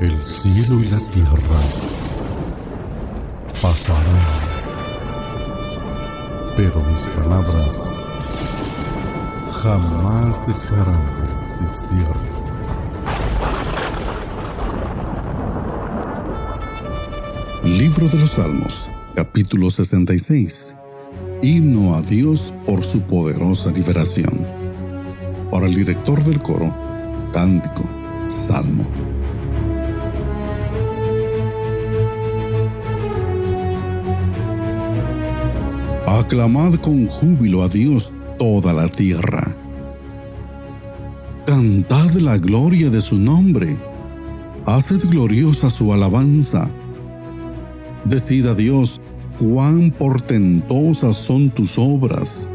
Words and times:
El 0.00 0.18
cielo 0.24 0.80
y 0.80 0.86
la 0.86 0.98
tierra 0.98 1.60
pasarán, 3.60 4.02
pero 6.56 6.82
mis 6.84 7.06
palabras 7.08 7.92
jamás 9.62 10.46
dejarán 10.46 11.04
de 11.16 11.42
existir. 11.42 12.08
Libro 17.62 18.08
de 18.08 18.20
los 18.20 18.30
Salmos, 18.30 18.90
capítulo 19.14 19.70
66. 19.70 20.76
Himno 21.42 21.94
a 21.94 22.00
Dios 22.00 22.54
por 22.64 22.84
su 22.84 23.02
poderosa 23.02 23.70
liberación. 23.70 24.46
Para 25.50 25.66
el 25.66 25.74
director 25.74 26.24
del 26.24 26.38
coro, 26.42 26.74
cántico, 27.34 27.84
salmo. 28.28 29.19
Aclamad 36.30 36.74
con 36.74 37.08
júbilo 37.08 37.64
a 37.64 37.68
Dios 37.68 38.12
toda 38.38 38.72
la 38.72 38.86
tierra. 38.86 39.52
Cantad 41.44 42.12
la 42.20 42.38
gloria 42.38 42.88
de 42.88 43.00
su 43.00 43.18
nombre. 43.18 43.76
Haced 44.64 45.08
gloriosa 45.10 45.70
su 45.70 45.92
alabanza. 45.92 46.70
Decid 48.04 48.46
a 48.46 48.54
Dios 48.54 49.00
cuán 49.40 49.90
portentosas 49.90 51.16
son 51.16 51.50
tus 51.50 51.76
obras. 51.76 52.48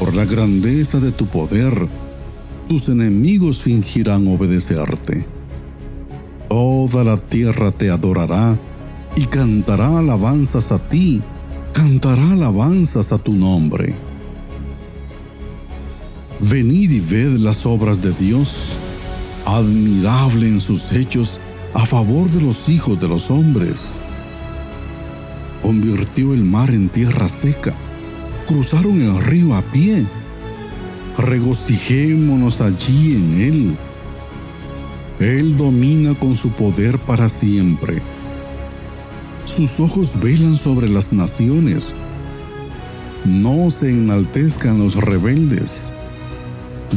Por 0.00 0.12
la 0.12 0.24
grandeza 0.24 0.98
de 0.98 1.12
tu 1.12 1.26
poder, 1.26 1.88
tus 2.68 2.88
enemigos 2.88 3.60
fingirán 3.60 4.26
obedecerte. 4.26 5.24
Toda 6.48 7.04
la 7.04 7.16
tierra 7.16 7.70
te 7.70 7.90
adorará 7.90 8.58
y 9.16 9.24
cantará 9.24 9.98
alabanzas 9.98 10.70
a 10.70 10.78
ti, 10.78 11.22
cantará 11.72 12.32
alabanzas 12.32 13.12
a 13.12 13.18
tu 13.18 13.32
nombre. 13.32 13.94
Venid 16.38 16.90
y 16.90 17.00
ved 17.00 17.38
las 17.38 17.64
obras 17.64 18.00
de 18.02 18.12
Dios, 18.12 18.76
admirable 19.46 20.46
en 20.46 20.60
sus 20.60 20.92
hechos 20.92 21.40
a 21.72 21.86
favor 21.86 22.30
de 22.30 22.42
los 22.42 22.68
hijos 22.68 23.00
de 23.00 23.08
los 23.08 23.30
hombres. 23.30 23.98
Convirtió 25.62 26.34
el 26.34 26.44
mar 26.44 26.70
en 26.70 26.90
tierra 26.90 27.28
seca, 27.30 27.72
cruzaron 28.46 29.00
el 29.00 29.18
río 29.22 29.54
a 29.54 29.62
pie. 29.62 30.06
Regocijémonos 31.16 32.60
allí 32.60 33.14
en 33.14 33.40
Él. 33.40 33.76
Él 35.18 35.56
domina 35.56 36.14
con 36.14 36.34
su 36.34 36.50
poder 36.50 36.98
para 36.98 37.30
siempre 37.30 38.02
sus 39.56 39.80
ojos 39.80 40.20
velan 40.20 40.54
sobre 40.54 40.86
las 40.86 41.14
naciones. 41.14 41.94
No 43.24 43.70
se 43.70 43.88
enaltezcan 43.88 44.78
los 44.78 44.96
rebeldes. 44.96 45.94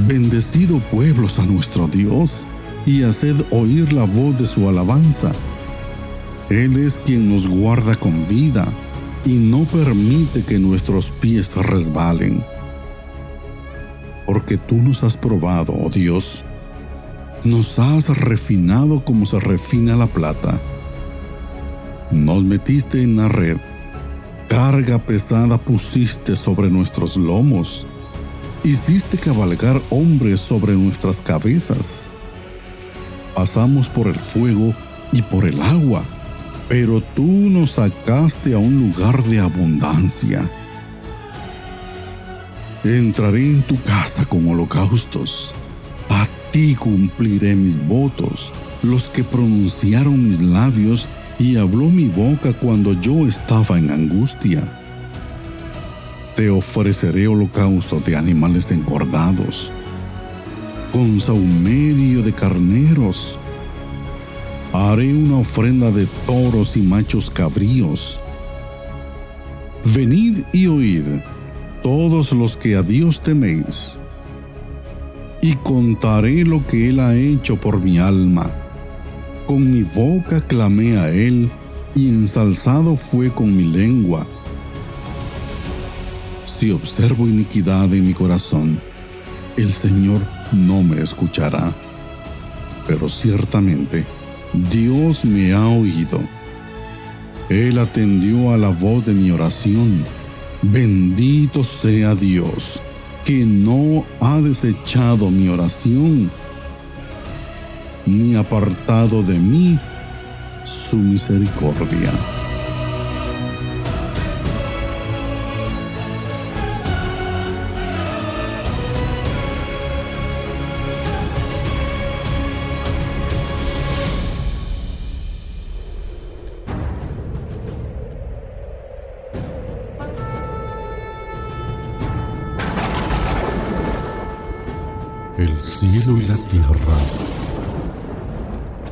Bendecido 0.08 0.80
pueblos 0.92 1.40
a 1.40 1.46
nuestro 1.46 1.88
Dios 1.88 2.48
y 2.86 3.04
haced 3.04 3.46
oír 3.52 3.94
la 3.94 4.04
voz 4.04 4.38
de 4.38 4.46
su 4.46 4.68
alabanza. 4.68 5.32
Él 6.50 6.78
es 6.78 7.00
quien 7.00 7.34
nos 7.34 7.48
guarda 7.48 7.96
con 7.96 8.28
vida 8.28 8.68
y 9.26 9.36
no 9.36 9.64
permite 9.64 10.44
que 10.44 10.60
nuestros 10.60 11.12
pies 11.12 11.56
resbalen. 11.56 12.44
Porque 14.26 14.58
tú 14.58 14.76
nos 14.76 15.04
has 15.06 15.16
probado, 15.16 15.74
oh 15.74 15.90
Dios, 15.90 16.44
nos 17.46 17.80
has 17.80 18.09
refinado 18.09 19.06
como 19.06 19.25
se 19.25 19.40
refina 19.40 19.96
la 19.96 20.08
plata 20.08 20.59
nos 22.12 22.44
metiste 22.44 23.03
en 23.03 23.18
la 23.18 23.28
red, 23.28 23.58
carga 24.47 24.97
pesada 24.97 25.58
pusiste 25.58 26.36
sobre 26.36 26.70
nuestros 26.70 27.16
lomos, 27.18 27.86
hiciste 28.64 29.18
cabalgar 29.18 29.80
hombres 29.90 30.40
sobre 30.40 30.74
nuestras 30.74 31.22
cabezas. 31.22 32.09
Pasamos 33.36 33.88
por 33.88 34.08
el 34.08 34.16
fuego 34.16 34.74
y 35.12 35.22
por 35.22 35.46
el 35.46 35.62
agua, 35.62 36.03
pero 36.68 37.02
tú 37.02 37.24
nos 37.24 37.72
sacaste 37.72 38.53
a 38.53 38.58
un 38.58 38.80
lugar 38.80 39.24
de 39.24 39.40
abundancia. 39.40 40.50
Entraré 42.84 43.46
en 43.46 43.62
tu 43.62 43.81
casa 43.84 44.25
con 44.25 44.48
holocaustos. 44.48 45.53
A 46.09 46.25
ti 46.52 46.75
cumpliré 46.75 47.56
mis 47.56 47.78
votos, 47.88 48.52
los 48.81 49.09
que 49.09 49.24
pronunciaron 49.24 50.28
mis 50.28 50.42
labios 50.42 51.08
y 51.39 51.55
habló 51.55 51.85
mi 51.85 52.09
boca 52.09 52.51
cuando 52.51 52.94
yo 52.94 53.25
estaba 53.25 53.79
en 53.79 53.89
angustia. 53.89 54.61
Te 56.35 56.50
ofreceré 56.50 57.27
holocausto 57.27 58.01
de 58.01 58.17
animales 58.17 58.72
engordados, 58.72 59.72
con 60.91 61.19
saumerio 61.19 62.22
de 62.22 62.33
carneros. 62.33 63.39
Haré 64.73 65.13
una 65.13 65.38
ofrenda 65.38 65.91
de 65.91 66.07
toros 66.27 66.75
y 66.75 66.81
machos 66.81 67.31
cabríos. 67.31 68.19
Venid 69.95 70.44
y 70.51 70.67
oíd, 70.67 71.06
todos 71.81 72.33
los 72.33 72.57
que 72.57 72.75
a 72.75 72.83
Dios 72.83 73.21
teméis, 73.21 73.97
y 75.41 75.56
contaré 75.56 76.44
lo 76.44 76.67
que 76.67 76.89
Él 76.89 77.00
ha 77.00 77.16
hecho 77.16 77.56
por 77.56 77.81
mi 77.81 77.97
alma 77.97 78.59
con 79.50 79.72
mi 79.72 79.82
boca 79.82 80.42
clamé 80.42 81.00
a 81.00 81.10
Él 81.10 81.50
y 81.96 82.08
ensalzado 82.08 82.96
fue 82.96 83.32
con 83.32 83.58
mi 83.58 83.64
lengua. 83.64 84.28
Si 86.46 86.70
observo 86.70 87.28
iniquidad 87.28 87.92
en 87.92 88.06
mi 88.06 88.14
corazón, 88.14 88.80
el 89.58 89.72
Señor 89.72 90.22
no 90.52 90.84
me 90.84 91.02
escuchará. 91.02 91.74
Pero 92.86 93.10
ciertamente 93.10 94.06
Dios 94.72 95.26
me 95.26 95.52
ha 95.52 95.68
oído. 95.68 96.20
Él 97.50 97.80
atendió 97.80 98.54
a 98.54 98.58
la 98.58 98.70
voz 98.70 99.04
de 99.04 99.16
mi 99.16 99.31
oración. 99.31 100.04
Bendito 100.62 101.64
sea 101.64 102.14
Dios, 102.14 102.84
que 103.26 103.46
no 103.46 104.06
ha 104.22 104.38
desechado 104.42 105.31
mi 105.31 105.50
oración 105.50 106.30
ni 108.09 108.36
apartado 108.36 109.22
de 109.22 109.38
mí 109.38 109.78
su 110.64 110.97
misericordia. 110.97 112.12
El 135.38 135.56
cielo 135.62 136.18
y 136.18 136.28
la 136.28 136.36
tierra 136.36 137.38